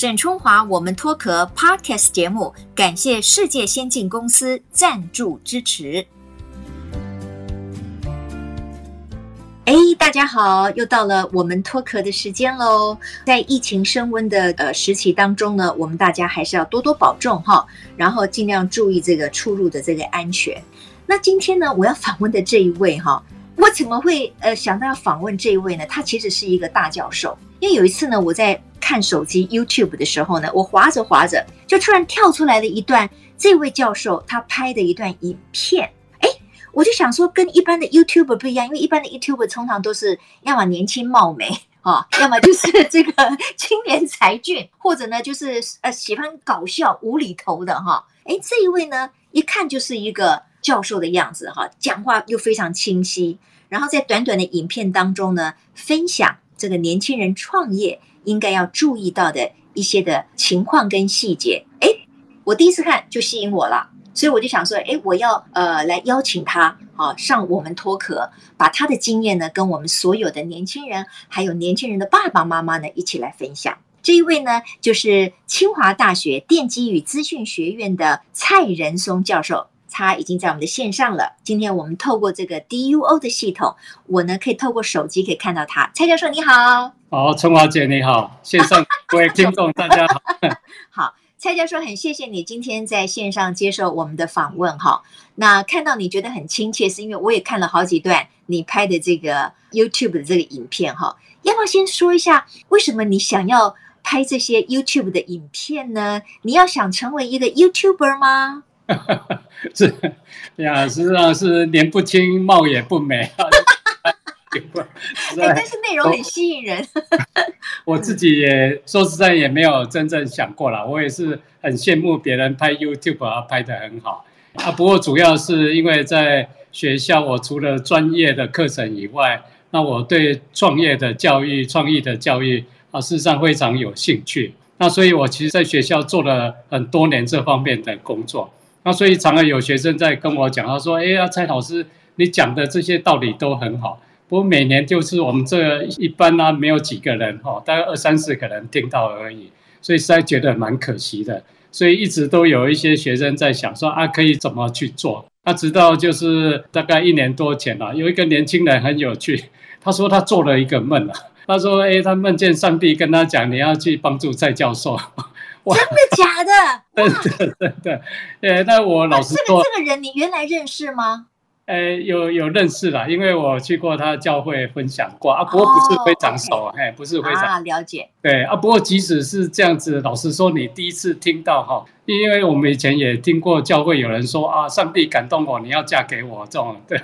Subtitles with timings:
[0.00, 6.06] 沈春华，我们脱壳 Podcast 节目，感谢世界先进公司赞助支持。
[9.66, 12.96] 哎，大家好，又到了我们脱壳的时间喽。
[13.26, 20.64] 在疫情升温的呃时期当中呢，我们大家还是要多多保重哈，然后尽量注意这个出入的这个安全。
[21.04, 23.22] 那今天呢，我要访问的这一位哈，
[23.54, 25.84] 我怎么会呃想到要访问这一位呢？
[25.84, 33.08] 他其实是一个大教授，因为有一次呢，我在看手机 YouTube 的时候呢，我滑着滑着，就突然跳出来了一段
[33.38, 35.92] 这位教授他拍的一段影片。
[36.18, 36.28] 哎，
[36.72, 41.48] 我就想说，跟一般的 YouTuber 不一样，因为一般的 YouTuber 通常都是要么年轻貌美
[41.82, 43.12] 啊， 要么就是这个
[43.56, 48.04] 青年才俊，或者呢就是呃喜欢搞笑无厘头的哈。
[48.24, 58.00] 哎，这一位呢，一看就是一个教授的样子哈，讲话又非常清晰，然后在短短的影片当中呢，分享这个年轻人创业。
[58.30, 61.88] 应该要注意到的一些的情况跟细节，哎，
[62.44, 73.76] 我第一次看就吸引我了，所以我就想说，哎，我要呃来邀请他啊上我们脱壳，把他的经验呢跟我们所有的年轻人，还有年轻人的爸爸妈妈呢一起来分享。
[74.02, 79.66] 这一位呢就是清华大学电机与资讯学院的蔡仁松教授。
[79.92, 81.32] 他已经在我们的线上了。
[81.42, 83.74] 今天我们透过这个 DUO 的系统，
[84.06, 85.90] 我呢可以透过手机可以看到他。
[85.92, 90.22] 蔡教授你好，好，春华姐你好，线上各位听众大家好。
[90.90, 95.02] 好，蔡教授很谢谢你今天在线上接受我们的访问哈。
[95.34, 101.16] 那看到你觉得很亲切，是因为我也看了好几段你拍的这个 YouTube 的这个影片哈。
[101.42, 106.22] 要不要先说一下，为什么你想要拍这些 YouTube 的影片呢？
[106.42, 108.62] 你要想成为一个 YouTuber 吗？
[109.74, 109.92] 是
[110.62, 113.46] 呀，实际上是年不轻，貌也不美啊。
[115.36, 116.84] 但是内容很吸引人。
[117.84, 124.24] 我自己也说实在也没有真正想过啦，我也是很羡慕别人拍 YouTube 啊，拍得很好
[124.54, 124.72] 啊。
[124.72, 134.54] 不过主要是因为在学校，我除了专业的课程以外，那我对创业的教育、创意的教育啊，事实上非常有兴趣。
[134.78, 138.52] 那所以我其实在学校做了很多年这方面的工作。
[138.82, 149.50] 那所以常常有学生在跟我讲，他说：“哎呀，蔡老师，你讲的这些道理都很好，不过每年就是我们这一般呢，没有几个人哈，大概二三十个人听到而已，
[149.82, 151.42] 所以实在觉得蛮可惜的。
[151.72, 155.26] 所以一直都有一些学生在想说啊，可以怎么去做？
[155.44, 159.46] 那直到就是大概一年多前了，有一个年轻人很有趣，
[159.82, 161.14] 他说他做了一个梦啊，
[161.48, 164.96] 他说：哎，他梦见上帝跟他讲，你要去帮助蔡教授。
[165.66, 166.82] ”真的假的？
[166.96, 168.00] 真的真的，
[168.40, 171.26] 呃，那我老师说，这个这个人你原来认识吗？
[171.70, 178.08] 呃，有有认识啦，因为我去过他教会分享过啊，不过不是非常熟，哎、oh, okay.，不是非常啊了解。
[178.20, 187.00] 对啊，不过即使是这样子，老实说，你第一次听到哈，因为我们以前也听过教会有人说啊，上帝感动我，你要嫁给我这种， 对。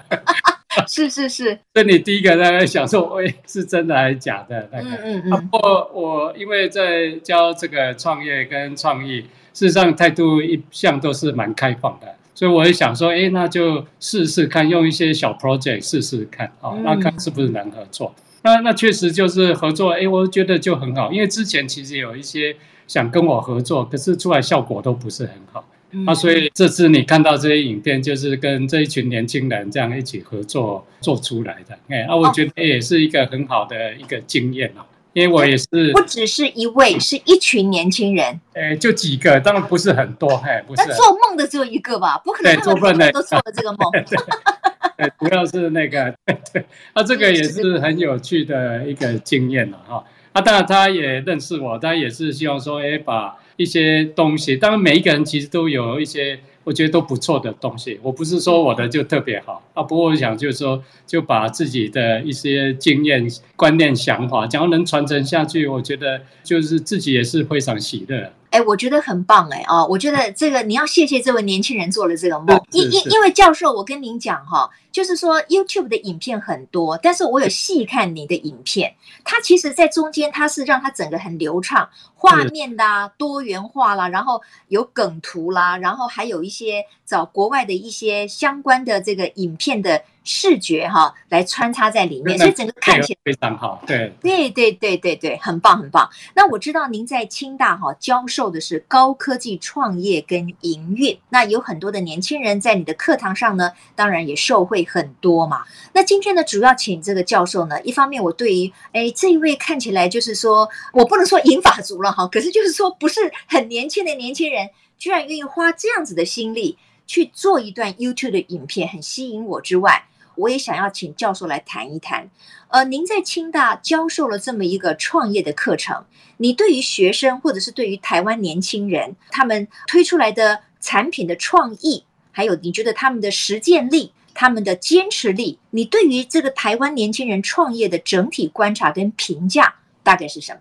[0.89, 4.69] 是是是，那你第一个在想说，喂，是真的还是假的？
[4.73, 5.33] 那个、嗯嗯嗯。
[5.33, 9.21] 啊、不过我因为在教这个创业跟创意，
[9.55, 18.15] 事实上态度一向都是蛮开放的，所以我也想说，哎，那就试试看，用一些小 project 试试看，啊、哦，那看是不是能合作。
[18.17, 22.55] 嗯、那那确实就是合作，哎，我觉得就很好，因为之前其实有一些
[22.87, 25.65] 想跟我合作，可是出来效果都不是很好。
[26.05, 31.79] 啊，所以这次你看到这些影片，就是跟这一群年轻人这样一起合作做出来的。
[31.89, 34.85] 哎，啊，我觉得也是一个很好的一个经验哦。
[35.17, 38.39] 因为我也是不只是一位，是一群年轻人。
[38.53, 40.83] 哎，就几个，当然不是很多，哎，不是。
[40.87, 42.19] 那做梦的只有一个吧？
[42.23, 43.91] 不可能做梦的都做了这个梦。
[44.99, 46.15] 对，主要是那个，
[46.53, 46.63] 对，
[46.95, 50.05] 那这个也是很有趣的一个经验了哈。
[50.33, 53.37] 啊，当然他也认识我，他也是希望说，哎，把。
[53.59, 58.01] 一些东西，当然每一个人其实都有一些，我觉得都不错的东西。
[58.03, 63.25] 我不是说我的就特别好啊，不过我想就是说，就把自己的一些经验、
[63.55, 68.33] 观念、想法，只要能传承下去，我觉得就是自己也是非常喜乐。
[68.57, 69.87] 哎，我觉得很棒哎哦！
[69.91, 78.95] 我觉得这个你要谢谢这位年轻人做了这个梦，因因因为教授，我跟您讲哈，就是说 YouTube 的影片很多，但是我有细看你的影片，
[79.25, 93.81] 它其实在中间它是让它整个很流畅，画面啦多元化啦，然后有梗图啦，然后还有一些找国外的一些相关的这个影片的视觉哈来穿插在里面，所以整个看起来非常好。
[93.87, 96.11] 对，对对对对对，很棒很棒。
[96.35, 105.63] 那我知道您在清大哈教授的是高科技创业跟营运，那有很多的年轻人在你的课堂上呢，当然也受惠很多嘛。
[105.93, 114.69] 那今天呢，主要请这个教授呢，一方面我对于哎这一位看起来就是说我不能说银发族了哈， 可是就是说不是很年轻的年轻人，
[114.99, 116.77] 居然愿意花这样子的心力
[117.07, 120.05] 去做一段 YouTube 的影片，很吸引我之外。
[120.37, 122.29] 我也想要请教授来谈一谈，
[122.69, 126.05] 呃，您在清大教授了这么一个创业的课程，
[126.37, 140.61] 你对于学生或者是对于台湾年轻人，他们推出来的产品的创意，还有你觉得他们的实践力、他们的坚持力，你对于这个台湾年轻人创业的整体观察跟评价大概是什么？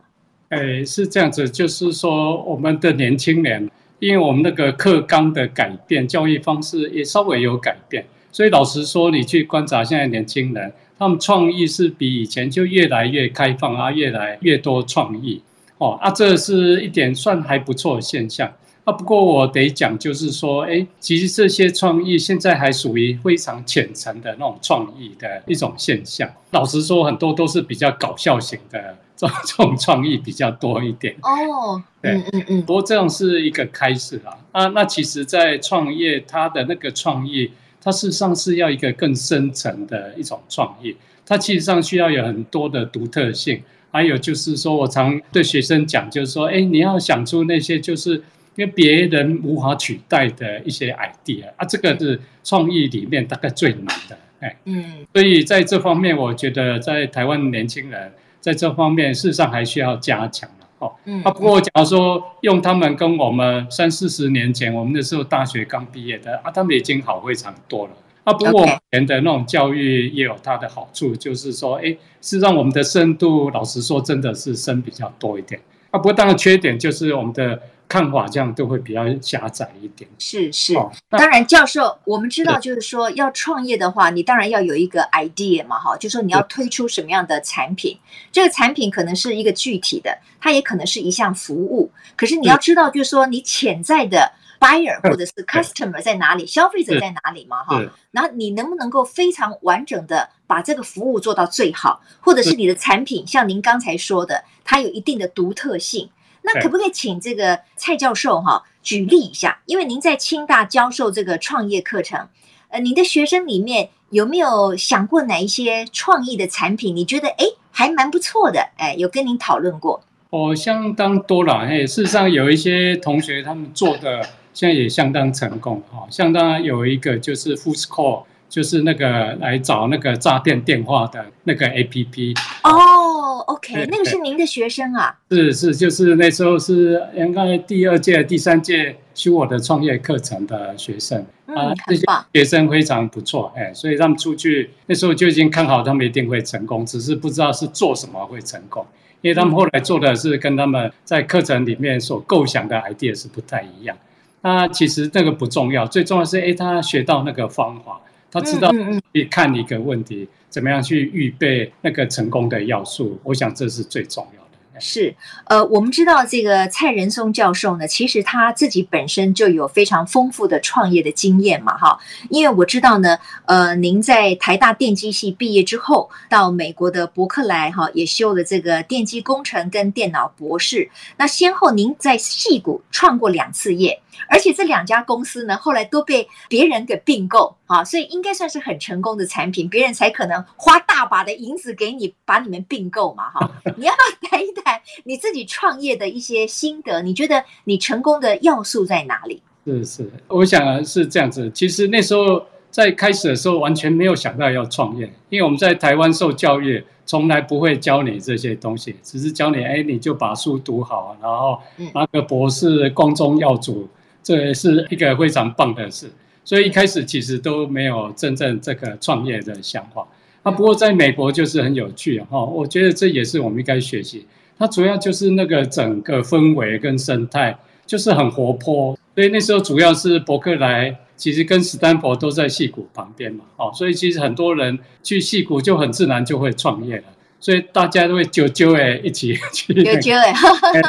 [0.49, 3.69] 哎，是这样子，就是说我们的年轻人，
[3.99, 8.05] 因为我们那个课纲的改变，教育方式也稍微有改变。
[8.35, 15.41] 所以老实说，你去观察现在年轻人，他们创意是比以前就越来越开放啊，越来越多创意
[15.77, 18.51] 哦啊，这是一点算还不错的现象
[18.83, 18.91] 啊。
[18.91, 26.29] 不过我得讲，就是说，哎，其实这些创意现在还属于非常浅层的那种创意的一种现象。
[26.51, 31.81] 老实说，很多都是比较搞笑型的这种创意比较多一点哦。
[32.01, 32.61] 对，嗯嗯嗯。
[32.63, 34.67] 不过这样是一个开始啦啊。
[34.67, 37.49] 那其实，在创业，它的那个创意。
[37.85, 43.61] 它事实上是要一个更深层的一种创意，它其实上需要有很多的独特性，
[43.91, 48.15] 还有就是说我常对学生讲，就是说，哎，你要想出那些就是
[48.55, 58.11] 因为别人无法取代的一些 idea 啊，这个是创意里面大概最难的，哎，嗯，所以在这方面，我觉得在台湾年轻人
[58.41, 60.49] 在这方面事实上还需要加强。
[60.85, 67.93] 哦，嗯，啊，不过假如说用他们跟我们三四十年前，我们那时候大学刚毕业的啊，他们已经好非常多了。
[68.23, 75.59] 啊，不过我们的那种教育也有它的好处，就是说，哎，是让我们的深度，老实说，真的是深比较多一点。
[75.91, 77.59] 啊，不过当然缺点就是我们的。
[77.87, 80.09] 看法这样都会比较狭窄一点。
[80.17, 87.97] 是是，哦、当然，教授，我们知道，就是说要创业的话，你当然要有一个 idea 嘛，哈，就是说你要推出什么样的产品，
[88.31, 91.91] 这个产品可能是一个具体的，它也可能是一项服务。
[92.15, 106.09] 可是你要知道，就是说你潜在的 buyer 或者是 customer 在哪里，消费者在哪里嘛，哈，然后你能不能够非常完整的把这个服务做到最好，或者是你的产品，像您刚才说的，它有一定的独特性。
[106.45, 109.59] 那可不可以请这个蔡教授哈举例一下？
[109.65, 112.27] 因为您在清大教授这个创业课程，
[112.69, 116.95] 呃，您的学生里面有没有想过哪一些创意的产品？
[116.95, 120.01] 你觉得哎还蛮不错的，哎，有跟您讨论过？
[120.29, 124.21] 哦，相当多了，哎，事实上有一些同学他们做的
[124.53, 135.17] 现在也相当成功哈，相当有一个就是 Foxcall 就是那个来找那个诈骗电话的那个 APP 哦，OK，那个是您的学生啊？
[135.31, 142.03] 是是，就是那时候是应该第二届、第三届修我的创业课程的学生、嗯、啊，这些
[142.33, 148.85] 学生非常不错，哎，所以他们出去那时候就已经看好他们一定会成功，只是不知道是做什么会成功，
[149.21, 153.97] 因为他们后来做的是跟他们在课程里面所构想的 idea 是不太一样。
[154.41, 157.99] 那其实那个不重要，最重要是哎，他学到那个方法。
[158.31, 164.79] 他知道可以看一个问题，怎么样去预备那个成功的要素，我想这是最重要的。
[164.79, 165.13] 是，
[165.47, 171.99] 呃，我们知道这个蔡仁松教授呢，其实他自己本身就有非常丰富的创业的经验嘛，哈。
[172.29, 173.17] 因为我知道呢，
[173.47, 180.89] 呃，您在台大电机系毕业之后，到美国的伯克莱哈也修了这个电机工程跟电脑博士。
[181.17, 183.99] 那先后您在戏谷创过两次业。
[184.29, 193.51] 而且这两家公司呢，后来都被别人给并购啊，所以应该算是很成功的产品，别人才可能花大把的银子给你把你们并购嘛，哈。
[193.77, 197.01] 你要不要谈一谈你自己创业的一些心得？
[197.01, 199.41] 你觉得你成功的要素在哪里？
[199.65, 201.49] 是是，我想是这样子。
[201.51, 211.59] 其实那时候在开始的时候，完全没有想到要创业，因为我们在台湾受教育，从来不会教你这些东西，只是教你，哎，你就把书读好，然后
[211.93, 213.89] 拿个博士，光宗耀祖。
[214.25, 216.09] 这也是一个非常棒的事，
[216.43, 220.03] 所以一开始其实都没有真正这个创业的想法。
[220.41, 224.25] 啊，不过在美国就是很有趣哈，我觉得这也是我们应该学习。
[224.57, 227.55] 它主要就是那个整个氛围跟生态
[227.85, 237.03] 就是很活泼，所以那时候主要是伯克莱，其实跟斯坦福都在矽谷旁边嘛，哦，所以其实很多人去矽谷就很自然就会创业了。
[237.45, 239.71] 所以大家都会揪揪哎，一起 去。
[239.71, 240.33] 揪揪 哎，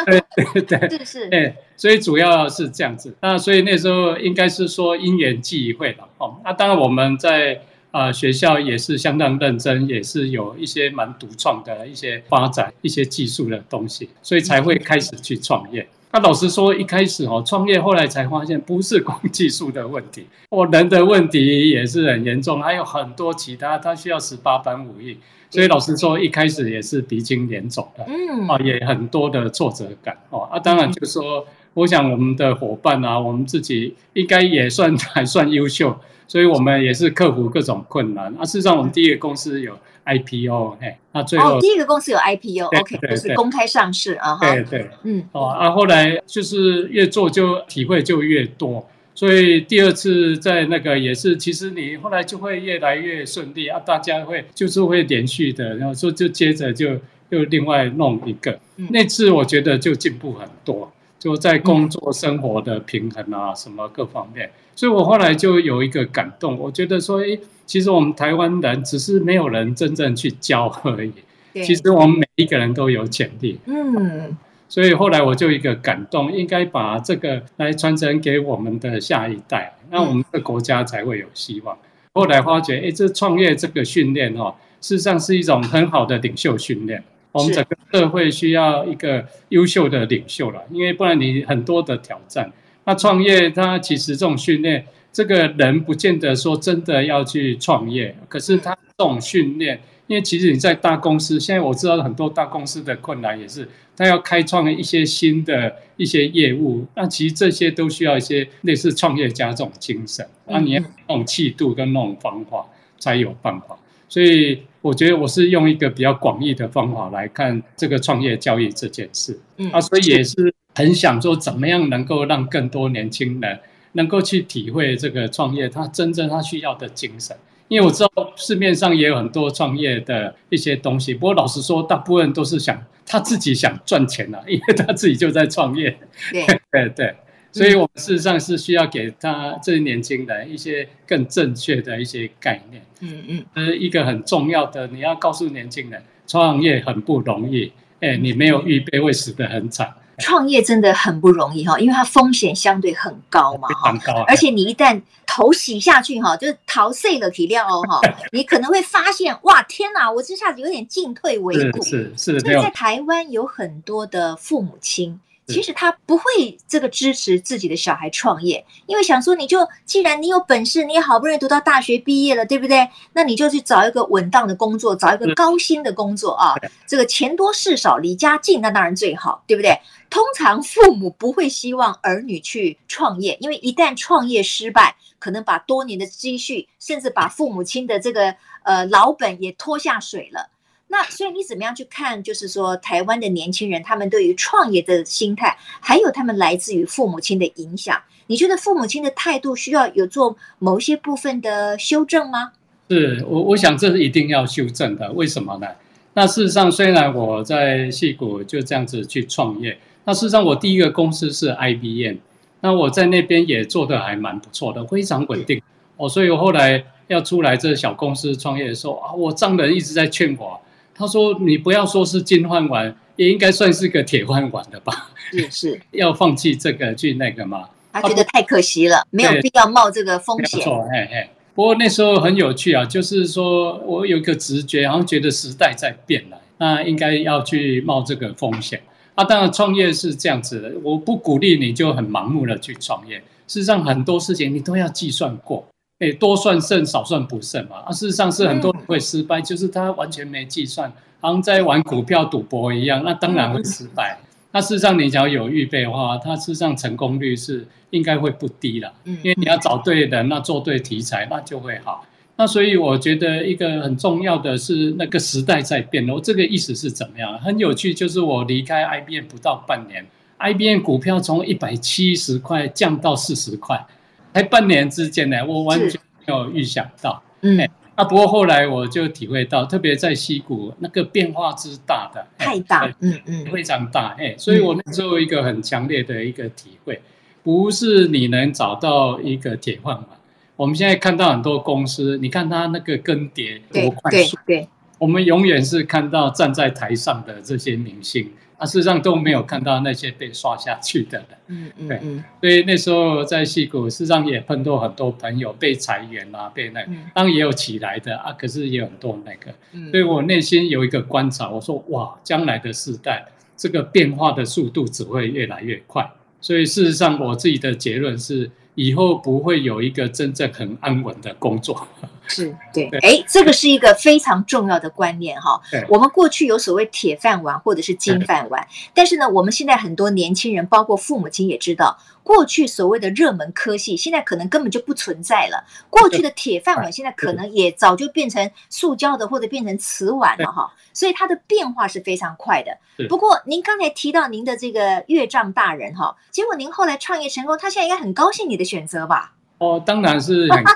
[0.06, 0.22] 对
[0.62, 3.14] 对对，是是哎，所以主要是这样子。
[3.20, 6.40] 那所以那时候应该是说因缘际会了哦。
[6.42, 7.60] 那当然我们在
[7.90, 15.86] 呃，学校也是相当认真，也是有一些蛮独创的一些发展，一些技术的东西，所以才会开始去创业。
[16.12, 25.18] 那老实说，一开始哦，创业后来才发现，不是光技术的问题，我， 人的问题也是很严重，还有很多其他，他需要十八般武艺。
[25.48, 30.40] 所以老实说，一开始也是鼻青脸肿的，嗯，啊，也很多的挫折感哦。
[30.50, 35.96] 啊，当然就是说，我想我们的伙伴啊，我们自己应该也算还算优秀，
[36.26, 38.34] 所以我们也是克服各种困难。
[38.38, 56.90] 啊，事实上，我们第一个公司有 IPO，嘿，那最后、哦、第一个公司有 IPO，OK，就是公开上市啊，对对，嗯，哦，啊，后来就是越做就体会就越多，所以第二次在那个也是，其实你后来就会越来越顺利啊，大家会就是会连续的，然后说就接着就
[57.30, 67.38] 又另外弄一个，嗯、那次我觉得就进步很多，就在工作生活的平衡啊，什么各方面，所以我后来就有一个感动，我觉得说，诶。
[67.66, 71.12] 其实我们台湾人只是没有人真正去教而已。
[71.64, 73.58] 其实我们每一个人都有潜力。
[73.66, 74.36] 嗯。
[74.68, 81.76] 所以后来我就一个感动，应该把这个来传承给我们的下一代，那我们的国家才会有希望。
[82.14, 87.02] 后来发觉，哎，这创业这个训练哦，事实上是一种很好的领袖训练。
[87.36, 92.50] 我们整个社会需要一个优秀的领袖了，因为不然你很多的挑战。
[92.84, 94.84] 那创业它其实这种训练。
[95.12, 103.66] 这个人不见得说真的要去创业，可是他这种训练，因为其实你在大公司，现在我知道很多大公司的困难也是，
[103.96, 112.66] 他要开创一些新的一些业务，那其实这些都需要一些类似创业家这种精神，那你要那种气度跟那种方法
[112.98, 113.74] 才有办法。
[114.10, 119.38] 所以我觉得我是用一个比较广义的方法来看这个创业教育这件事，
[119.72, 123.58] 啊，所以也是很想说怎么样能够让更多年轻人。
[123.92, 127.34] 能够去体会这个创业，他真正他需要的精神，
[127.68, 135.96] 因为我知道市面上也有很多创业的一些东西，不过老实说，大部分都是想他自己想赚钱啊，因为他自己就在创业。
[136.30, 137.14] 对对 对，
[137.56, 142.82] 所以我们事实上是需要给他这些年轻人一些更正确的一些概念。
[143.00, 149.92] 嗯嗯，呃，一个很重要的，你要告诉年轻人，创业很不容易，哎，你没有预备会死得很惨。
[150.18, 158.00] 创业真的很不容易哈，因为它风险相对很高嘛哈，而且你一旦头洗下去哈，就是逃税了体料哦哈，
[158.32, 161.82] 你可能会发现哇天哪，我这下子有点进退维谷。
[161.84, 165.20] 是是，所以在台湾有很多的父母亲。
[165.46, 166.24] 其实他不会
[166.66, 172.88] 这个支持自己的小孩创业，因为想说你就既然你有本事，你也好不容易读到大学毕业了，对不对？
[173.12, 176.54] 那你就去找一个稳当的工作，找一个高薪的工作啊，
[176.86, 179.78] 这个钱多事少离家近，那当然最好，对不对？
[180.10, 188.34] 通常父母不会希望儿女去创业，因为一旦创业失败，可能把多年的积蓄，甚至把父母亲的这个
[188.64, 190.48] 呃老本也拖下水了。
[190.88, 192.22] 那所以你怎么样去看？
[192.22, 202.52] 就是说，台湾的年轻人他们对于创业的心态，还有他们来自于父母亲的影响，你觉得父母亲的态度需要有做某些部分的修正吗？
[202.88, 205.10] 是我，我想这是一定要修正的。
[205.12, 205.66] 为什么呢？
[206.14, 212.18] 那事实上，虽然我在矽谷就这样子去创业，那事实上我第一个公司是 IBM，
[212.60, 215.60] 那我在那边也做得还蛮不错的，非常稳定
[215.96, 216.08] 哦。
[216.08, 220.60] 所以我后来要出来这小公司创业的时候啊，我丈人一直在劝我。
[220.96, 225.10] 他说：“你不要说是金饭碗，也应该算是个铁饭碗的吧？
[225.30, 227.68] 是是， 要放弃这个去那个吗？
[227.92, 230.58] 他觉得太可惜了，没有必要冒这个风险。
[230.58, 231.28] 没错，嘿嘿。
[231.54, 238.80] 不过那时候很有趣啊，就是说我有一个直觉，好像觉得时代在变了，那应该要去冒这个风险。
[239.14, 243.16] 啊，当然创业是这样子的，我不鼓励你就很盲目的去创业。
[243.46, 245.66] 事实上，很多事情你都要计算过。”
[245.98, 247.76] 哎，多算胜，少算不胜嘛。
[247.86, 254.18] 啊，事实上是很多人会失败，就是他完全没计算，好像在玩股票赌博一样，那当然会失败。
[254.52, 258.92] 那事实上，你只要有预备的话，它事实上成功率是应该会不低了。
[259.04, 262.04] 因为你要找对人，那做对题材，那就会好。
[262.36, 266.06] 那所以我觉得一个很重要的是那个时代在变。
[266.08, 267.38] 我这个意思是怎么样？
[267.38, 270.06] 很有趣，就是我离开 IBM 不到半年
[270.38, 273.86] ，IBM 股票从一百七十块降到四十块。
[274.36, 277.22] 才半年之间呢，我完全没有预想到。
[277.40, 277.58] 嗯，
[277.94, 284.14] 啊，不过后来我就体会到，特别在西谷那个变化之大的，太大，嗯嗯，非常大。
[284.18, 287.00] 哎，所以我那时候一个很强烈的一个体会，
[287.42, 290.06] 不是你能找到一个铁饭碗。
[290.54, 294.36] 我们现在看到很多公司，你看它那个更迭多快速。
[294.46, 301.26] 对，我们永远是看到站在台上的这些明星，啊，事实上都没有看到那些被刷下去的人。
[301.48, 302.00] 嗯嗯，对，
[302.40, 309.54] 所以那时候在戏谷，事实上也碰到很多朋友被裁员啊，被那个，当然也有起来的啊，可是也有很多那个。
[309.90, 316.10] 所以我内心有一个观察，我说哇，将来的时代，这个变化的速度只会越来越快。
[316.40, 321.86] 所以事实上，我自己的结论是，以后不会有一个真正很安稳的工作。
[322.28, 325.60] 是对，哎，这个是一个非常重要的观念哈。
[325.88, 335.64] 我们过去有所谓铁饭碗或者是金饭碗，但是呢，我们现在很多年轻人，包括父母亲也知道，过去所谓的热门科系，现在可能根本就不存在了。
[335.88, 340.72] 过去的铁饭碗，现在可能也早就变成塑胶的或者变成瓷碗了哈。
[340.92, 342.76] 所以它的变化是非常快的。
[343.08, 349.32] 不过您刚才提到您的这个岳丈大人哈，结果您后来创业成功，他现在应该很高兴你的选择吧？
[349.58, 350.64] 哦，当然是很。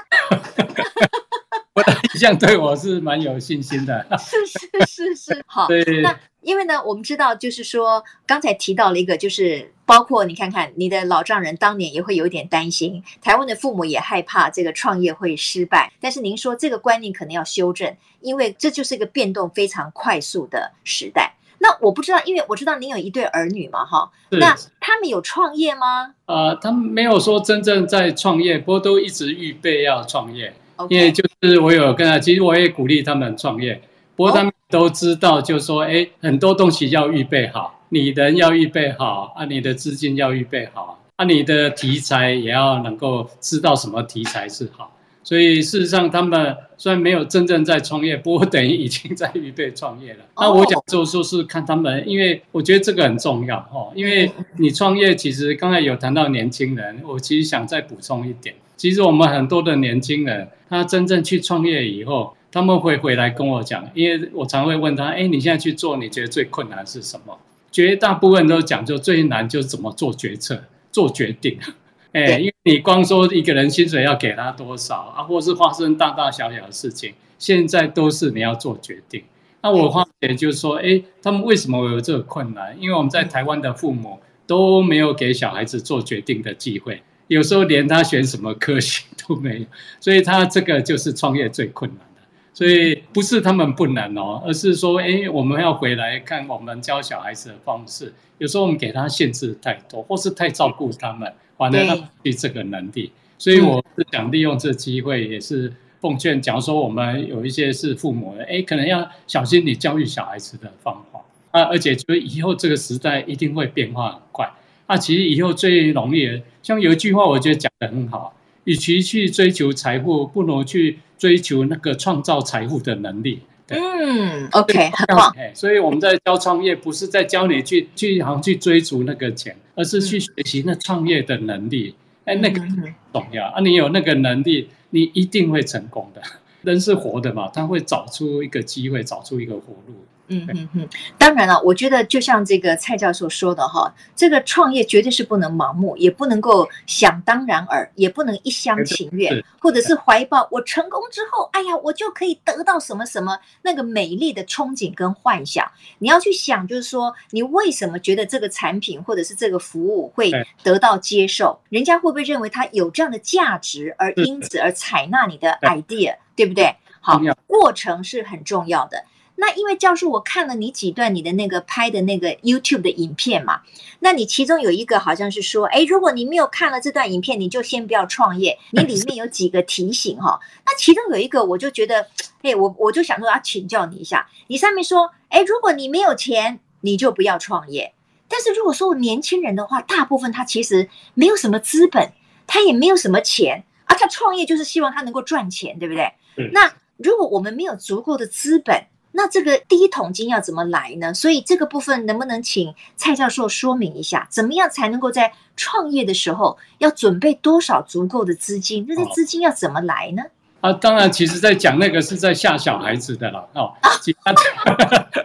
[1.75, 5.69] 我的印象对我是蛮有信心的，是是是是， 好。
[5.69, 15.93] 对，那因为呢，我们知道，就是说，刚才提到了一个，就是包括你看看，你的老丈人当年也会有一点担心，台湾的父母也害怕这个创业会失败。
[16.01, 21.35] 但是您说这个观念可能要修正，因为这就是一个变动非常快速的时代。
[21.59, 26.15] 那我不知道，因为我知道您有一对儿女嘛，哈，那他们有创业吗？
[26.27, 30.53] 呃，他们没有说真正在创业，不过都一直预备要创业。
[30.89, 33.81] 因为就是我有跟他，其实我也鼓励他们创业，
[34.17, 44.97] 不过他们都知道，就是说，哎，很多东西要预备好，你人要预备好，啊，你的资金要预备好，啊，你的题材也要能够知道什么题材是好。
[45.23, 50.21] 所以事实上，他们虽然没有真正在创业，不过等于已经在预备创业了。
[50.35, 58.55] 那我讲就说是看他们，因为我觉得这个很重要哦，因为你创业，其实刚才有谈到年轻人，我其实想再补充一点。
[58.81, 67.39] 其实我们很多的年轻人，他真正去创业以后，他们会回来跟我讲，因为我常会问他，哎，你现在去做，你觉得最困难是什么？
[67.71, 71.59] 绝大部分都讲，就最难就是怎么做决策、做决定。
[72.13, 79.23] 哎，因为你光说一个人薪水要给他多少啊，或是发生大大小小的事情，现在都是你要做决定。
[79.61, 82.75] 那我发觉就是说，哎，他们为什么会有这个困难？
[82.81, 87.03] 因为我们在台湾的父母都没有给小孩子做决定的机会。
[87.31, 89.67] 有时候连他选什么科系都没有，
[90.01, 92.21] 所以他这个就是创业最困难的。
[92.53, 98.13] 所以不是他们不能哦，而是说，哎，我们要回来看我们教小孩子的方式。
[98.39, 103.13] 有时候我们给他限制太多，或是太照顾他们，反而他失去这个能力。
[103.39, 111.21] 所以我是想利用这机会，也是奉劝，假如说我们有一些是父母的，哎，可能要小心你教育小孩子的方法
[111.53, 114.51] 啊，而且就以后这个时代一定会变化很快。
[114.91, 123.39] 那、啊、其实以后最容易，像有一句话，我觉得讲得很好：，与其去追求财富，不如去追求那个创造财富的能力。
[123.69, 125.33] 嗯，OK，很棒。
[125.55, 131.95] 所以我们在教创业，不是在教你去去好像去追逐那个钱，而是去学习那创业的能力。
[132.25, 133.61] 哎，那个很重要啊！
[133.61, 136.21] 你有那个能力，你一定会成功的。
[136.63, 139.95] 人是活的嘛，他会找出一个机会，找出一个活路。
[140.31, 140.89] 嗯嗯嗯，
[141.19, 155.71] 当然了，我觉得就像这个蔡教授说的哈，这个创业绝对是不能盲目，也不能够想当然耳，也不能一厢情愿，或者是怀抱我成功之后，哎呀，我就可以得到什么什么那个美丽的憧憬跟幻想。
[155.99, 160.31] 你要去想，就是说你为什么觉得这个产品或者是这个服务会
[160.63, 161.61] 得到接受？
[161.69, 166.77] 人家会不会认为它有这样的价值，而因此而采纳你的 idea，对不对？
[167.01, 169.03] 好，过程是很重要的。
[169.41, 173.63] 那因为教授，我看了你几段你的那个拍的那个 YouTube 的影片嘛，
[174.01, 178.59] 那你其中有一个好像是说，哎，如果你没有看了这段影片，你就先不要创业。
[178.73, 182.07] 你里面有几个提醒哈，那其中有一个我就觉得，
[182.43, 187.95] 哎，我我就想说要请教你一下，你上面说，哎，如果你没有钱，你就不要创业。
[188.29, 192.13] 但是如果说我年轻人的话，大部分他其实没有什么资本，
[192.47, 196.13] 他也没有什么钱，啊，他创业就是希望他能够赚钱，对不对？
[196.53, 201.13] 那如果我们没有足够的资本，那这个第一桶金要怎么来呢？
[201.13, 208.87] 所以这个部分能不能请蔡教授说明一下，怎么样才能够在创业的时候要准备多少足够的资金？
[208.87, 210.23] 这些资金要怎么来呢？
[210.61, 213.73] 啊，当然，其实在讲那个是在吓小孩子的了哦。
[213.81, 213.91] 啊，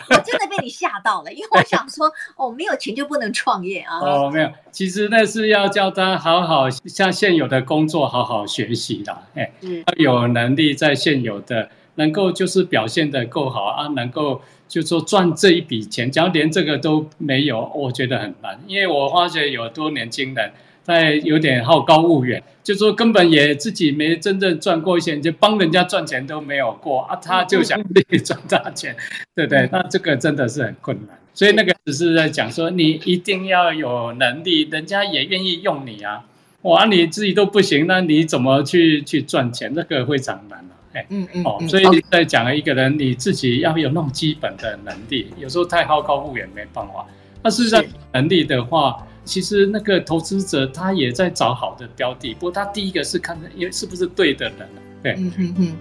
[0.10, 4.00] 我真的被你吓到了，因为我想说，哦，没有钱就不能创业啊。
[4.00, 11.70] 哦，没有，其实那是要叫他好好向现有的工作好好学习的，哎，嗯，要有能力在现有的。
[11.96, 18.60] 能够就是表现的够好啊，能够就说赚这一笔钱，只要连这个都没有，我觉得很难。
[18.68, 20.52] 因为我发觉有多年轻人
[20.84, 28.96] 在有点好高骛远，就说根本也自己没真正赚过钱，就帮人家赚钱都没有过啊，他就想自己赚大钱，
[29.34, 29.68] 对不对？
[29.72, 31.18] 那这个真的是很困难。
[31.34, 36.24] 所以那个只是在讲说，你一定要有能力，人家也愿意用你啊。
[36.62, 39.72] 哇，你自己都不行，那你怎么去去赚钱？
[39.76, 40.70] 那个非常难了。
[40.96, 47.06] 哎，嗯嗯，哦，所以在讲一个人，你自己要有那种基本的能力，有时候太好高骛远没办法。
[47.44, 54.70] 那事实上能力的话，其实那个投资者他也在找好的标的，不过他第一个是看因为是不是对的人，
[55.04, 55.76] 对，嗯嗯嗯。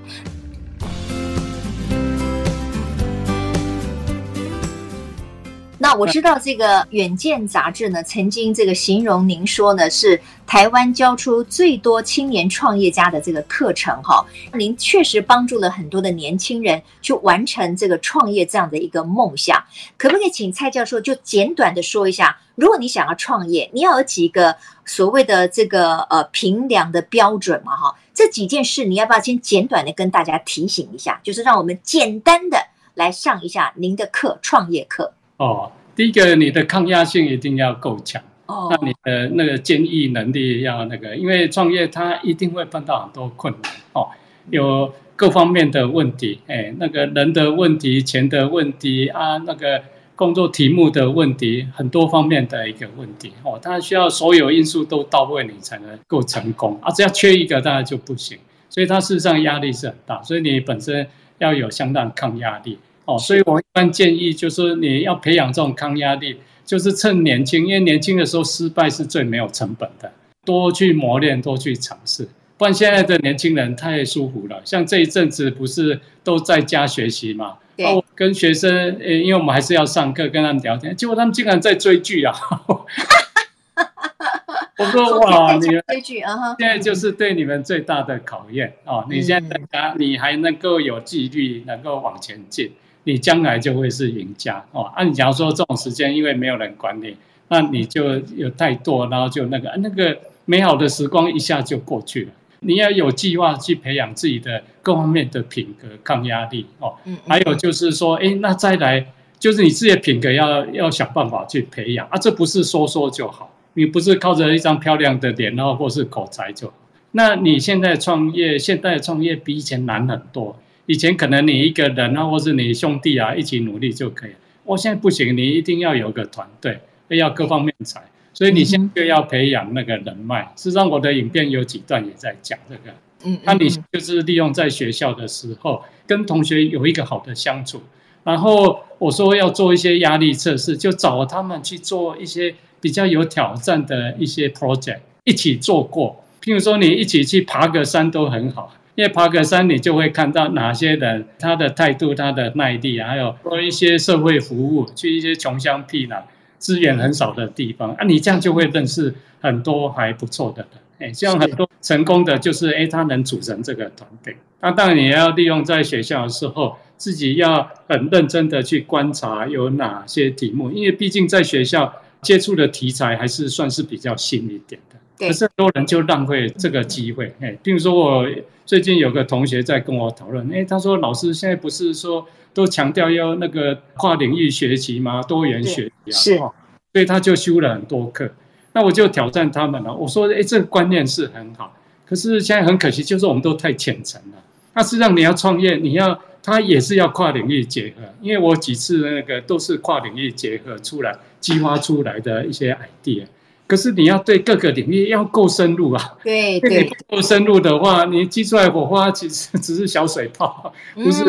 [5.84, 14.24] 那我知道这个《远见》杂志呢，曾经这个形容您说呢，是台湾教出最多青年创业家的这个课程哈。
[14.54, 19.62] 您确实帮助了很多的年轻人去完成这个创业这样的一个梦想。
[19.98, 27.94] 可不可以请蔡教授就简短的说一下，如果你想要创业，你要有几个所谓的这个呃评量的标准嘛哈？
[28.14, 31.20] 这几件事你要不要先简短的跟大家提醒一下？
[31.22, 32.56] 就是让我们简单的
[32.94, 35.12] 来上一下您的课，创业课。
[35.36, 38.22] 哦，第一个，你的抗压性一定要够强。
[38.46, 43.72] 哦，那你的那个坚毅能力要那个，因为创业它一定会碰到很多困难。
[43.94, 44.08] 哦，
[44.50, 49.82] 有各方面的问题，哎，那个人的问题、钱的问题啊，那个
[50.14, 53.32] 工作题目的问题，很多方面的一个问题。
[53.42, 56.78] 哦，它需要所有因素都到位，你才能够成功。
[56.82, 58.38] 啊，只要缺一个，当然就不行。
[58.68, 61.06] 所以它事实上压力是很大，所以你本身
[61.38, 62.78] 要有相当抗压力。
[63.04, 70.10] 哦，所以我一般建议就是你要培养这种抗压力，就是趁年轻，因为年轻的时候失败是最没有成本的，
[70.44, 72.28] 多去磨练，多去尝试。
[72.56, 77.58] 不然现在的年轻人太舒服了，像这一阵子不是都在家学习嘛？
[77.76, 77.84] 对。
[77.84, 82.32] 哦，跟学生，呃，因为我们还是要上课，跟他们聊天，结果他们竟然在追剧啊！
[84.76, 86.54] 我说哇，你们追剧啊！
[86.58, 89.04] 现在就是对你们最大的考验哦。
[89.10, 92.72] 你现在在家，你还能够有纪律，能够往前进。
[93.04, 94.82] 你将来就会是赢家哦。
[94.94, 97.16] 按、啊、你假如说这种时间，因为没有人管你，
[97.48, 102.32] 那你就有太多，然后就那个那个美好的时光一下就过去了。
[102.60, 106.94] 你要有计划去培养自己的各方面的品格、抗压力哦。
[107.28, 109.06] 还有就是说，哎，那再来
[109.38, 112.16] 就是你自己的品格要要想办法去培养啊。
[112.16, 116.74] 这不是说说就好，你不是靠着一张漂亮的脸，然后或是口才就好。
[117.10, 120.56] 那你现在创业，现在创业比以前难很多。
[120.86, 124.30] 以前可能你一个人啊，或是你兄弟啊一起努力就可以。
[124.64, 128.02] 我现在不行，你一定要有个团队，要各方面才。
[128.32, 130.42] 所以你现在就要培养那个人脉。
[130.56, 132.94] 事实上，我的影片有几段也在讲这个。
[133.24, 137.82] 嗯，那你就是利用在学校的时候，跟同学有一个好的相处。
[138.24, 146.24] 然后我说要做一些压力测试，就找他们去做一些比较有挑战的一些 project，一起做过。
[146.42, 148.74] 譬如说，你一起去爬个山都很好。
[148.94, 156.22] 因为爬个山，你就会看到哪些人他的态度、他的耐力，还有做一些社会服务，去一些穷乡僻壤、
[156.58, 160.66] 资源很少的地方啊，你这样就会认识很多还不错的
[160.98, 161.08] 人。
[161.08, 164.36] 诶，像很多成功的，就是诶，他能组成这个团队。
[164.60, 175.26] 那当然你要利用在学校的时候，自己要很认真的去观察有哪些题目，因为毕竟在学校接触的题材还是算是比较新一点的。
[175.26, 178.26] 可是很多人就浪费这个机会，哎，比如说我
[178.66, 185.22] 最近有个同学在跟我讨论，哎，他说老师现在不是说都强调要那个跨领域学习吗？
[185.22, 186.38] 多元学习啊，是，
[186.92, 188.30] 所以他就修了很多课。
[188.72, 194.38] 那我就挑战他们了，我说，哎，这个观念是很好，可是现在很可惜，就是我们都太浅层了。
[194.74, 203.24] 那实际上你要创业，你要他也是要跨领域结合，因为我几次那个都是跨领域结合出来激发出来的一些 idea。
[203.66, 206.14] 可是你要对各个领域要够深入啊！
[206.22, 211.24] 对对，不够深入的话，你激出来火花其实只是小水泡，不是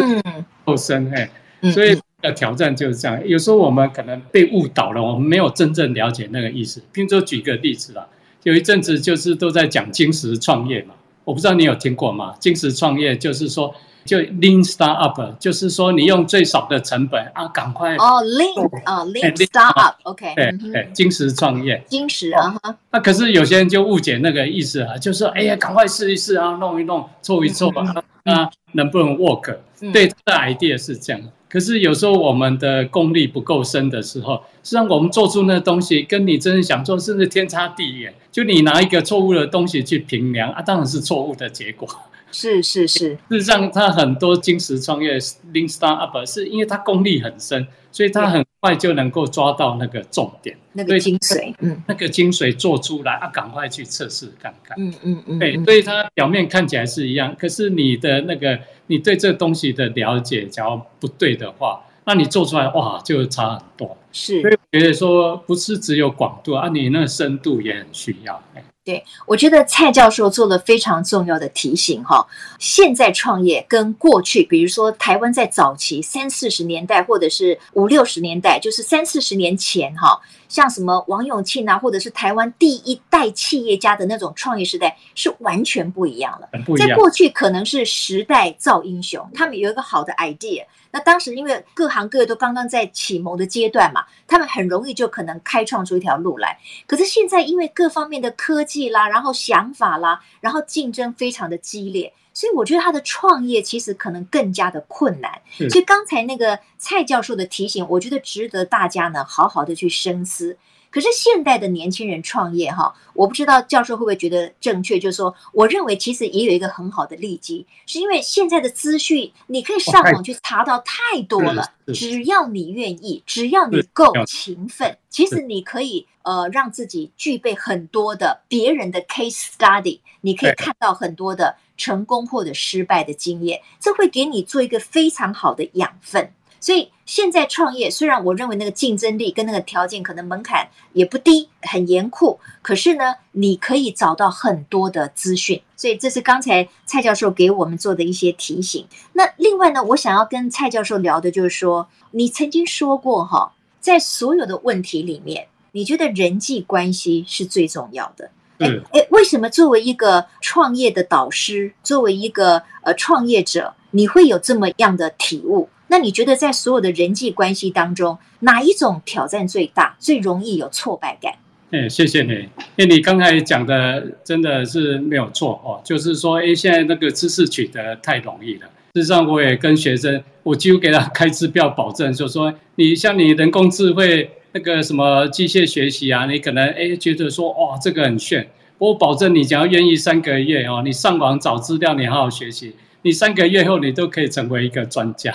[0.63, 1.30] 够深哎。
[1.71, 3.19] 所以的挑战就是这样。
[3.28, 6.82] 有时候我们可能被误导了，我们没有真正了解那个意思。
[6.91, 8.06] 比如说举个例子啦，
[8.43, 10.93] 有一阵子就是都在讲金石创业嘛，
[11.24, 12.36] 我不知道你有听过吗？
[12.39, 13.74] 金石创业就是说。
[14.05, 22.77] 就 Lean Startup，就是说你用最少的成本啊，赶快哦，Lean 啊，Lean Startup，OK，对对，精实创业，金石啊哈。
[22.91, 27.83] 那可是有些人就误解那个意思啊，就是说，哎呀，赶快试一试啊，弄一弄，凑一凑吧，
[28.25, 29.55] 啊，能不能 work？
[29.91, 31.21] 对，他的 idea 是这样。
[31.49, 38.12] 可是有时候我们的功力不够深的时候，实际上我们做出那东西，跟你真正想做，甚至天差地远。
[38.32, 41.88] 就你拿一个错误的东西去评量啊，当然是错误的结果。
[42.32, 45.19] 是是是， 事实上，他很多金石创业
[45.54, 63.97] Lean Startup 是因为他功力很深，所以他很快就能够抓到那个重点，那个精髓，嗯，那个精髓做出来啊，赶快去测试看看，嗯嗯嗯，对，所以他表面看起来是一样，可是你的那个你对这东西的了解，假如不对的话，那你做出来哇，就差很多。
[64.11, 68.41] 是，所以我觉得说不是只有广度啊，你那个深度也很需要。
[68.83, 72.23] 对，我觉得蔡教授做了非常重要的提醒哈。
[72.59, 80.21] 现在创业跟过去，比如说台湾在早期三四十年代，或者是五六十年代，就是三四十年前哈，
[80.55, 86.47] 像什么王永庆啊，或者是台湾第一代企业家的那种创业时代，是完全不一样了。
[86.53, 86.77] 样。
[86.77, 90.63] 在过去可能是时代造英雄，他们有一个好的 idea。
[90.91, 96.57] 那当时因为各行各业都刚刚在启蒙的阶段嘛，他们很容易就可能开创出一条路来。
[96.87, 105.41] 可是现在因为各方面的科技啦，然后想法啦，然后竞争非常的激烈，所以我觉得他的创业其实可能更加的困难。
[105.69, 110.58] 所以刚才那个蔡教授的提醒，我觉得值得大家呢好好的去深思。
[110.95, 136.31] 可是现代的年轻人创业哈，我不知道教授会不会觉得正确，就是说，我认为其实也有一个很好的利基，是因为现在的资讯你可以上网去查到太多了，只要你愿意，只要你够勤奋，其实你可以呃让自己具备很多的别人的 case study，你可以看到很多的成功或者失败的经验，这会给你做一个非常好的养分。
[136.65, 145.62] 所以现在创业，虽然我认为那个竞争力跟那个条件可能门槛也不低，很严酷，可是呢，你可以找到很多的资讯。
[145.75, 148.88] 所以这是刚才蔡教授给我们做的一些提醒。
[149.13, 158.32] 那另外呢，我想要跟蔡教授聊的就是说，你曾经说过哈，在所有的问题里面，你觉得人际关系是最重要的。
[158.58, 165.69] 哎哎，为什么作为一个创业的导师，作为一个呃创业者，你会有这么样的体悟？
[165.88, 171.34] 那你觉得在所有的人际关系当中，哪一种挑战最大，最容易有挫败感？
[171.71, 172.32] 哎，谢谢你，
[172.76, 178.67] 因为你刚才讲的真的是没有错哦，就是说，哎，现在那个知识取得太容易了。
[178.93, 195.34] 事实上，我也跟学生，我几乎给他开支票保证，就说你像你人工智慧那个什么机械学习啊，你可能哎觉得说哇这个很炫，我保证你只要愿意三个月哦，你上网找资料，你好好学习，你三个月后你都可以成为一个专家。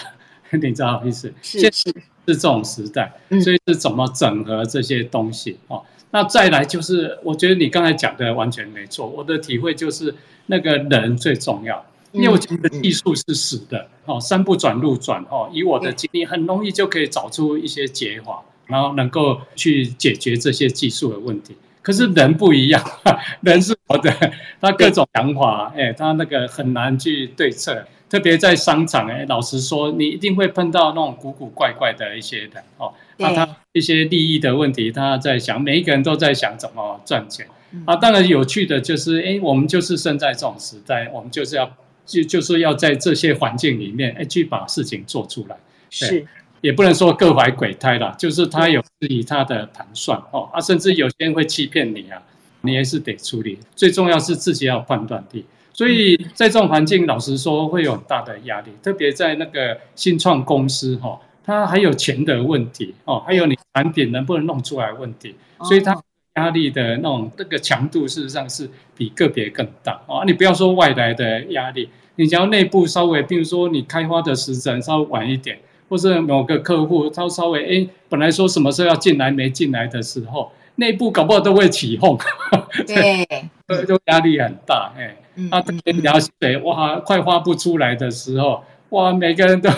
[0.60, 1.32] 你知道意思？
[1.42, 1.92] 是是是
[2.26, 5.82] 这种时代，所以是怎么整合这些东西哦？
[6.12, 9.06] 那再来就是，我觉得你刚才讲的完全没错。
[9.06, 10.14] 我的体会就是，
[10.46, 15.48] 那个人最重要，因为我觉得技术是死的哦，山不转路转哦。
[15.52, 21.56] 以我的经历，很容易就可以找出一些解法，然后能够去解决这些技术的问题。
[21.80, 22.84] 可是人不一样，
[23.42, 24.12] 人是活的，
[24.60, 27.86] 他各种想法，哎，他那个很难去对策。
[28.10, 32.92] 特别在商场，哎，老实说，你一定会碰到那种古古怪怪的一些人哦。
[33.18, 37.46] 那他一些利益的问题，他在想，每一个人都在想怎么赚钱。
[37.84, 41.70] 啊，当然有趣的就是，哎，我们就是生在这种时代，我们就是要
[42.04, 45.56] 就就是要在这些环境里面，哎，去把事情做出来。
[45.88, 46.26] 是，
[46.62, 52.20] 也不能说各怀鬼胎啦，就是他有自己他的盘算哦，啊，甚至有些人会欺骗你啊，
[52.62, 53.56] 你也是得处理。
[53.76, 55.44] 最重要是自己要判断力。
[55.72, 65.96] 所以在这种环境，老实说会有很大的压力，特别在那个新创公司哈，它还有钱的问题哦，还有你产品能不能弄出来问题，所以它
[66.34, 70.22] 压力的那种那个强度事实上是比个别更大哦。
[70.26, 82.18] 你不要说外来的压力，你只要内部稍微，比如说你开发的时程稍微晚一点，或是某个客户他稍微哎，本来说什么时候要进来没进来的时候，内部搞不好都会起哄，
[82.86, 85.16] 对，都压力很大哎。
[85.50, 89.70] 他特别了解，哇，快发不出来的时候，哇，每个人都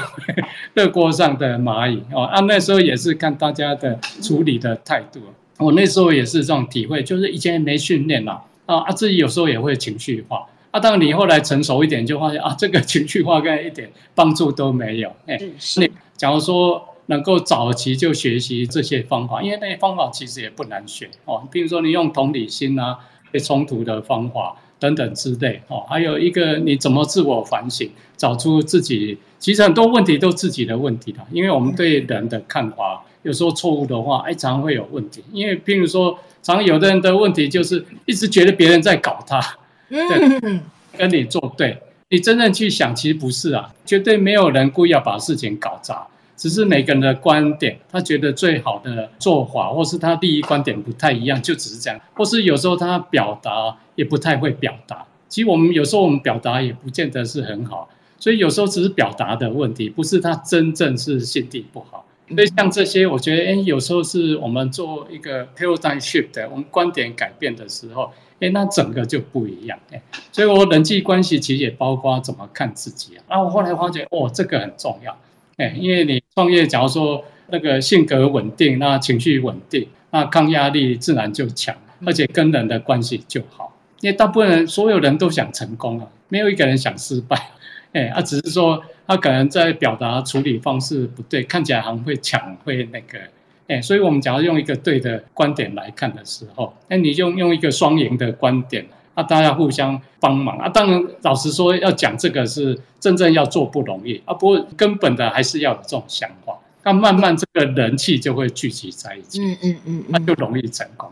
[0.74, 2.24] 热锅上的蚂蚁哦。
[2.24, 5.20] 啊，那时候也是看大家的处理的态度。
[5.58, 10.46] 我那时候也是这种体会，就是以前没训练嘛，啊啊，自己有时候也会情绪化。
[10.70, 15.12] 啊，当你后来成熟一点，就发现啊，这个情绪化跟一点帮助都没有。
[15.26, 15.88] 哎，是。
[16.16, 21.46] 假如说能够早期就学习这些方法，因为那些方法其实也不难学哦。
[21.52, 22.98] 比如说你用同理心啊，
[23.30, 24.56] 被冲突的方法。
[24.82, 35.22] 等等之类哦，还有一个你怎么自我反省，找出自己，其实很多问题都自己的问题的，因为我们对人的看法有时候错误的话，哎，常常会有问题。
[35.30, 39.40] 因为譬如说，常有的人的问题就是一直觉得别人在搞他，
[39.88, 40.60] 对，
[40.98, 46.08] 跟你作对，你真正去想，其实不是啊，绝对没有人故意要把事情搞砸。
[46.34, 52.00] 只是每个人的观点，他觉得最好的做法，或是他第一观点不太一样，就只是这样。
[52.14, 55.04] 或是有时候他表达也不太会表达。
[55.28, 62.04] 其实我们有时候我们表达也不见得是很好，所以有时候只是表达的问题，不是他真正是心地不好。
[62.28, 69.78] 所以像这些，我觉得，哎，有时候是我们做一个 paradigm shift 的，我们观点改变的时候，哎，那整个就不一样。
[69.90, 70.00] 哎，
[70.30, 73.24] 所以我人际关系其实也包括怎么看自己啊。
[73.28, 75.14] 那我后来发觉，哦，这个很重要。
[75.58, 81.76] 哎，因为你创业，假如说那个性格稳定，那情绪稳定，那抗压力自然就强，
[82.06, 83.76] 而且跟人的关系就好。
[84.02, 87.50] 因为大部分人，所有人都想成功啊，没有一个人想失败。
[87.94, 93.18] 哎，他只是说他可能在表达处理方式不对，看起来好像会抢，会那个。
[93.68, 98.84] 哎，所以我们假如用一个对的观点来看的时候，那你用用一个双赢的观点。
[99.14, 100.66] 啊，大家互相帮忙啊！
[100.70, 104.32] 当然，老实说，要讲这个是真正要做不容易啊。
[104.32, 106.58] 不过，根本的还是要有这种想法。
[106.82, 111.10] 那慢慢这个人气就会聚集在一起，嗯嗯嗯，那就容易成功。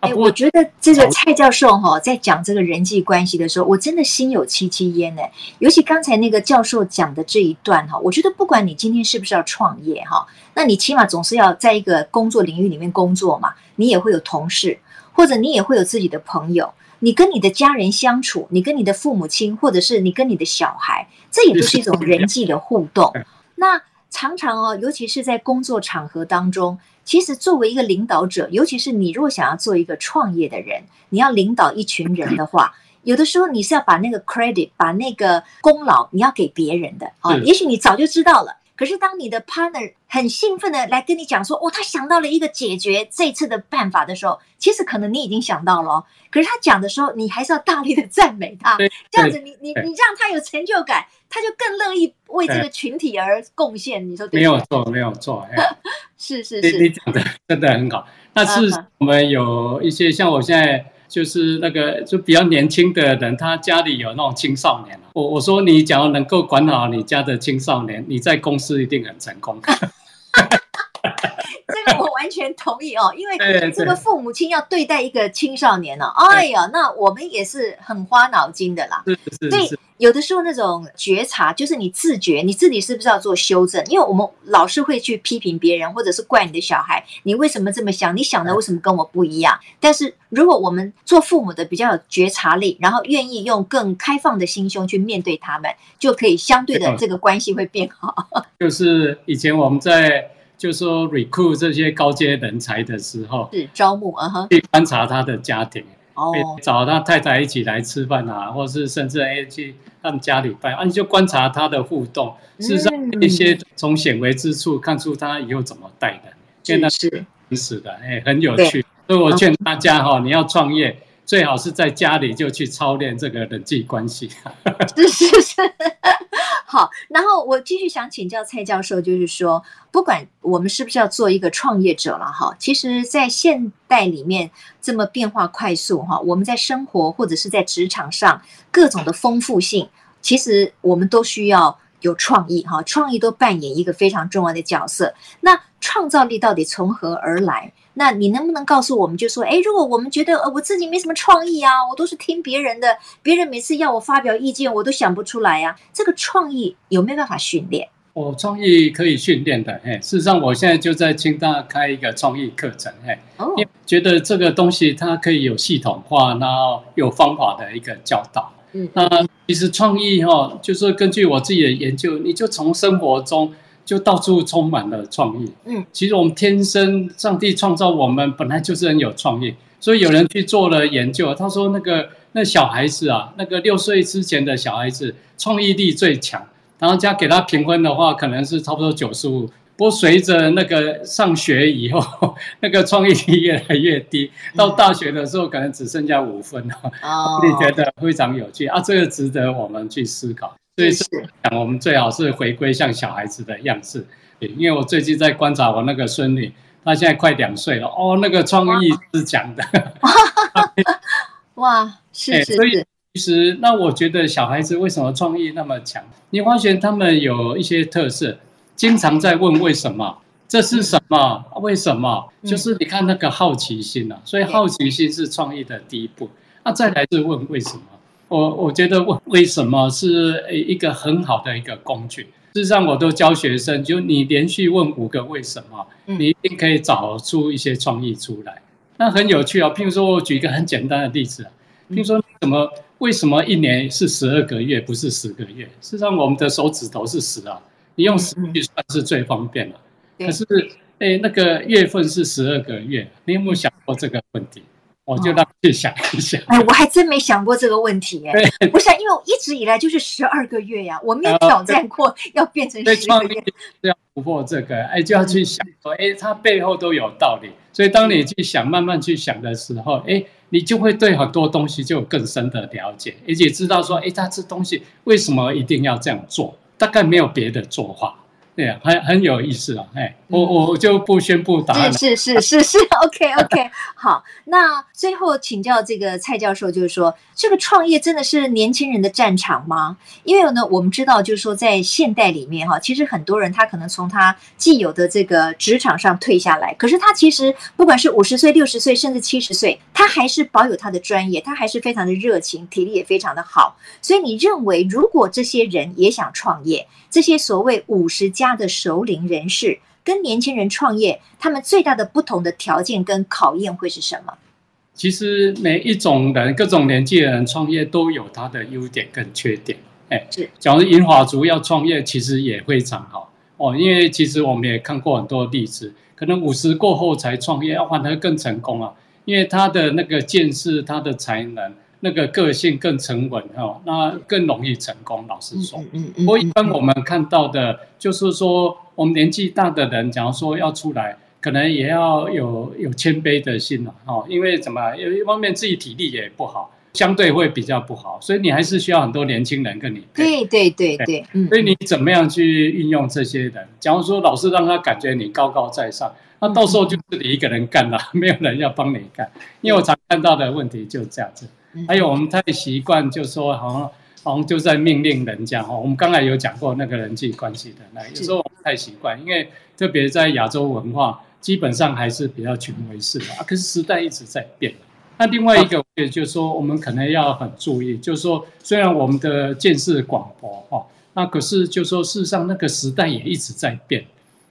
[0.00, 5.22] 哎、欸，我觉得这个蔡教授哈，在讲这个人际关系的时候，我真的心有戚戚焉呢。
[5.58, 14.78] 尤其刚才那个教授讲的这一段哈，我觉得不管你今天是不是要创业哈，那你起码总是要在一个工作领域里面工作嘛，你也会有同事，
[15.12, 16.72] 或者你也会有自己的朋友。
[17.02, 23.10] 你跟你的家人相处，你跟你的父母亲，或者是你跟你的小孩，这也都是一种人际的互动。
[23.54, 37.34] 那常常哦，尤其是在工作场合当中，其实作为一个领导者，尤其是你如果想要做一个创业的人，你要领导一群人的话，有的时候你是要把那个 credit，把那个功劳你要给别人的啊。
[37.38, 38.56] 也许你早就知道了。
[38.80, 46.04] 可是，当你的 partner 很兴奋的来跟你讲说，哦，他想到了一个解决这次的办法的时候，其实可能你已经想到了哦。
[46.30, 48.78] 可是他讲的时候，你还是要大力的赞美他，
[49.10, 54.10] 这样子你，你你你让他有成就感，他就更乐意为这个群体而贡献。
[54.10, 54.40] 你说对？
[54.40, 55.46] 没有错，没有错。
[56.16, 58.06] 是是是，你讲的真的很好。
[58.32, 58.62] 但是
[58.96, 60.90] 我们有一些像我现在。
[61.10, 64.98] 就是那个就比较年轻的人，他家里有那种青少年。
[65.12, 69.60] 我我说你假如能够管好你家的青少年，你在公司一定很成功。
[71.70, 73.36] 这个我完全同意哦，因为
[73.70, 79.02] 这个父母亲要对待一个青少年呢，哎呀，那我们也是很花脑筋的啦。
[79.04, 79.16] 对，
[79.50, 83.84] 所以有的时候那种觉察，就是你自觉你自己是不是要做修正？
[83.86, 88.16] 因为我们老是会去批评别人，或者是怪你的小孩，你为什么这么想？
[88.16, 89.58] 你想的为什么跟我不一样？
[89.78, 98.14] 但是如果我们做父母的比较有觉察力，然后愿意用更开放的心胸去面对他们，就可以相对的这个关系会变好。
[98.58, 100.30] 就是以前我们在。
[100.60, 112.92] 就说 recruit 这些高阶人才的时候，是招募啊哈，去观察他的家庭，哦，找他太太一起来吃饭啊，或是甚至哎去他们家里拜啊，你就观察他的互动，事实上
[113.22, 116.30] 一些从显微之处看出他以后怎么带的，
[116.62, 117.24] 真的是。
[117.48, 120.94] 真实的，哎，很有趣，所以我劝大家哈，你要创业。
[121.26, 124.28] 最好是在家里就去操练这个人际关系。
[124.96, 125.62] 是是是，
[126.70, 126.88] 好。
[127.08, 139.88] 然后我继续想请教蔡教授，就是说，不管我们是不是要做一个创业者了哈，其实，在现代里面这么变化快速哈，我们在生活或者是在职场上各种的丰富性，
[140.22, 145.12] 其实我们都需要有创意哈，创意都扮演一个非常重要的角色。
[145.40, 147.72] 那创造力到底从何而来？
[147.94, 157.88] 那你能不能告诉我们，就说，哎，如果我们觉得呃我自己没什么创意啊，我都是听别人的，别人每次要我发表意见，我都想不出来呀，这个创意有没有办法训练？
[158.12, 168.52] 我，创意可以训练的，哎，事实上我现在就在清大开一个创意课程，哎，哦，因为觉得这个东西它可以有系统化，然后有方法的一个教导。
[168.72, 169.08] 嗯，那
[169.48, 173.52] 其实创意哈，就是根据我自己的研究，你就从生活中。
[173.90, 175.52] 就到处充满了创意。
[175.64, 179.52] 嗯，其实我们天生，上帝创造我们本来就是很有创意。
[179.80, 186.40] 所以有人去做了研究，他说那个那小孩子啊，那个六岁之前的小孩子创意力最强。
[186.78, 189.50] 然后加给他评分的话，可能是差不多九十五。
[189.76, 196.74] 不过随着那个上学以后， 那个创意力越来越低，到大学的时候可能只剩下五分了。
[197.02, 198.80] 哦， 你觉得非常有趣啊？
[198.80, 200.54] 这个值得我们去思考。
[200.76, 201.04] 所以是
[201.42, 204.06] 讲，我们最好是回归像小孩子的样子。
[204.38, 206.50] 因为我最近在观察我那个孙女，
[206.82, 207.86] 她现在快两岁了。
[207.88, 209.62] 哦，那个创意是讲的。
[211.56, 212.56] 哇， 是是是。
[212.56, 216.02] 所以其实，那我觉得小孩子为什么创意那么强？
[216.30, 218.38] 你发现他们有一些特色，
[218.74, 220.16] 经常在问为什么，
[220.48, 221.44] 这是什么？
[221.60, 222.32] 为什么？
[222.42, 224.18] 就是你看那个好奇心啊。
[224.24, 226.30] 所以好奇心是创意的第一步。
[226.64, 227.82] 那再来是问为什么？
[228.30, 232.28] 我我觉得问为什么是一个很好的一个工具。
[232.54, 238.62] 事实上，我都教学生，就你连续问五个为什么，你一定可以找出一些创意出来。
[238.98, 239.70] 那很有趣啊。
[239.70, 241.50] 譬如说，我举一个很简单的例子啊。
[241.90, 245.64] 譬如说，怎么为什么一年是十二个月，不是十个月？
[245.80, 247.60] 事实上，我们的手指头是十啊，
[247.96, 249.74] 你用十去算是最方便了。
[250.18, 250.44] 可是，
[251.00, 254.62] 哎，那个月份是十二个月，你有没有想过这个问题？
[255.04, 256.40] 我就让去想一想。
[256.46, 258.32] 哎，我还真没想过这个问题哎。
[258.70, 263.44] 不是，因为我一直以来就是十二个月呀，我没有挑战过要变成十个月。
[263.82, 267.50] 要突破这个，哎，就要去想说，哎，它背后都有道理。
[267.72, 276.56] 所以当你去想，慢慢去想的时候，哎，你就会对很多东西就有更深的了解，而且知道说，哎，它这东西为什么一定要这样做？
[276.76, 278.19] 大概没有别的做法。
[278.56, 279.86] 对啊，很很有意思啊！
[279.94, 283.70] 哎，我我就不宣布答案是是是是，OK OK。
[283.94, 289.96] 好，那最后请教这个蔡教授，就是说，这个创业真的是年轻人的战场吗？
[290.24, 303.76] 因为呢，我们知道，就是说，在现代里面哈，其实很多人他可能从他既有的这个职场上退下来，可是他其实不管是五十岁、六十岁，甚至七十岁，他还是保有他的专业，他还是非常的热情，体力也非常的好。
[304.02, 314.32] 所以你认为，如果这些人也想创业，这些所谓五十加的熟龄人士跟年轻人创业，他们最大的不同的条件跟考验会是什么？
[314.94, 319.78] 其实每一种人，各种年纪的人创业都有他的优点跟缺点。
[320.08, 320.48] 哎，是。
[320.58, 328.94] 假如银华族要创业，其实也非常好哦，因为其实我们也看过很多例子，可能五十过后才创业，要反而更成功啊，
[329.26, 331.74] 因为他的那个见识，他的才能。
[332.00, 335.24] 那个个性更沉稳哈，那更容易成功。
[335.28, 335.82] 老实说，
[336.16, 344.24] 不过一般我们看到的，就是说我们年纪大的人，假如说要出来，可能也要有有谦卑的心了哈。
[344.28, 350.02] 因为怎么，有一方面自己体力也不好，相对会比较不好，所以你还是需要很多年轻人跟你。
[350.14, 353.68] 对对对对，所以你怎么样去运用这些人？
[353.78, 359.30] 假如说老是让他感觉你高高在上，那到时候就是你一个人干了，没有人要帮你干。
[359.60, 361.46] 因为我常看到的问题就这样子。
[361.86, 363.90] 还有我们太习惯，就说好像
[364.22, 365.76] 好像就在命令人家哈。
[365.76, 373.44] 我们刚才有讲过那个人际关系的，那有时候我们太习惯，因为特别在亚洲文化，基本上还是比较权威式的啊。
[373.46, 374.74] 可是时代一直在变。
[375.16, 384.02] 那另外一个，也就是说，我们可能要很注意，就是说，虽然我们的见识广博哈，那可是就是说，事实上那个时代也一直在变，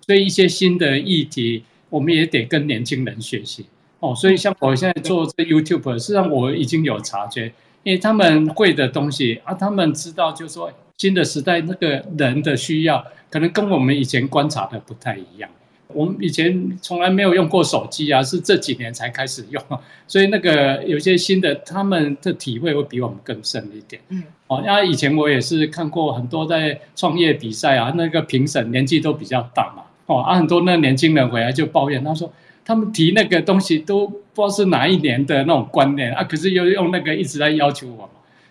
[0.06, 3.66] 所以一些新的议题，我们也得跟年轻人学习。
[4.00, 7.52] 哦，所以像我现在做这 YouTube，实际上我已经有察觉，
[7.84, 15.50] 因为他们会的东西啊，他们知道，就是说新的时代那个人的需要，可能跟我们以前观察的不太一样。
[15.88, 19.62] 我们以前从来没有用过手机啊，是这几年才开始用，
[20.08, 24.02] 所以那个有些新的，他们的体会会比我们更深一点。
[24.10, 32.32] 嗯，哦，那以前我也是看过很多在创业比赛啊，那个评审年纪都比较大嘛，哦，啊，很多那年轻人回来就抱怨，他说。
[32.70, 38.10] 他们提那个东西都不知道是哪一年的那种观念啊，可是又用那个一直在要求我们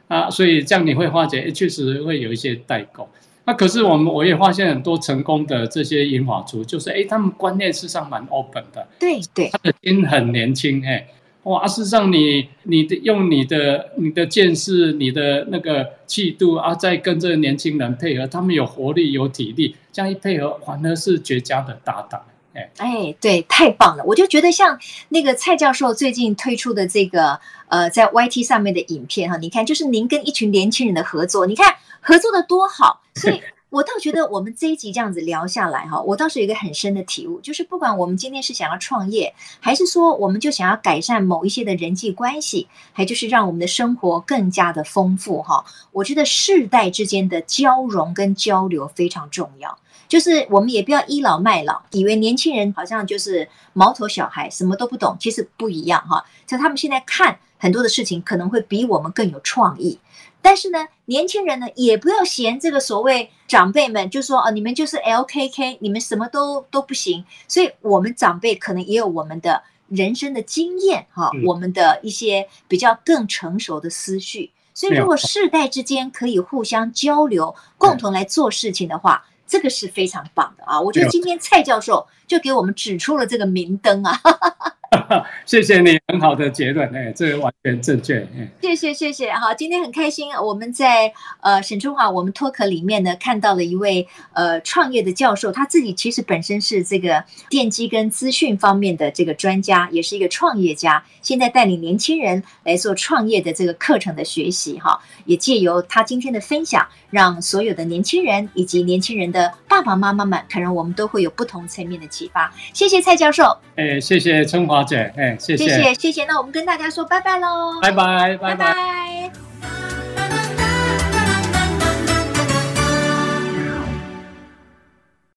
[0.08, 3.08] 啊，所以这样你会发觉，欸，确实会有一些代沟。
[3.44, 11.06] 那可是我们我也发现很多成功的这些银发族，就是哎，他们观念事实上蛮 open 的，对对，他的心很年轻，哎，
[11.44, 22.20] 哇，事实上你你的用你的你的见识，你的那个气度啊，再跟这个年轻人配合，他们有活力有体力，这样一配合，反而是绝佳的搭档。
[22.76, 24.04] 哎，对，太棒了！
[24.04, 24.78] 我就觉得像
[25.08, 27.38] 那个蔡教授最近推出的这个
[27.68, 33.00] 呃，在 YT 上面的影片哈，你看，就是您跟一群年轻人的合作，你看合作的多好。
[33.14, 33.40] 所以
[33.70, 49.78] 我倒觉得我们这一集这样子聊下来哈，我倒是有一个很深的体悟，就是不管我们今天是想要创业，还是说我们就想要改善某一些的人际关系，还就是让我们的生活更加的丰富哈，我觉得世代之间的交融跟交流非常重要。
[50.08, 56.24] 就是我们也不要倚老卖老，以为年轻人好像就是毛头小孩，什么都不懂，其实不一样哈。
[56.46, 60.00] 像他们现在看很多的事情，可能会比我们更有创意。
[60.40, 67.24] 但是呢，年轻人呢也不要嫌这个所谓长辈们，就说哦，你们就是 LKK，你们什么都都不行。
[67.46, 74.52] 所以，我们长辈可能也有我们的人生的经验哈，我们的一些比较更成熟的思绪。
[74.72, 79.26] 所以，如果世代之间可以互相交流，共同来做事情的话。
[79.48, 80.78] 这个是非常棒的啊！
[80.78, 84.20] 我觉得今天蔡教授就给我们指出了这个明灯啊。
[85.44, 88.26] 谢谢你很好的结论，哎，这个完全正确。
[88.62, 112.50] 谢谢谢谢，好，今天很开心，我们在呃沈春华我们脱壳里面呢看到了一位呃创业的教授，他自己其实本身是这个电机跟资讯方面的这个专家，也是一个创业家，现在带领年轻人来做创业的这个课程的学习哈，也借由他今天的分享，让所有的年轻人以及年轻人的爸爸妈妈们，可能我们都会有不同层面的启发。
[112.72, 114.77] 谢谢蔡教授，哎，谢谢春华。
[114.84, 115.64] 姐，哎，谢谢。
[115.64, 118.36] 谢谢谢谢，那我们跟大家说拜拜喽，拜拜。
[118.36, 120.17] 拜拜。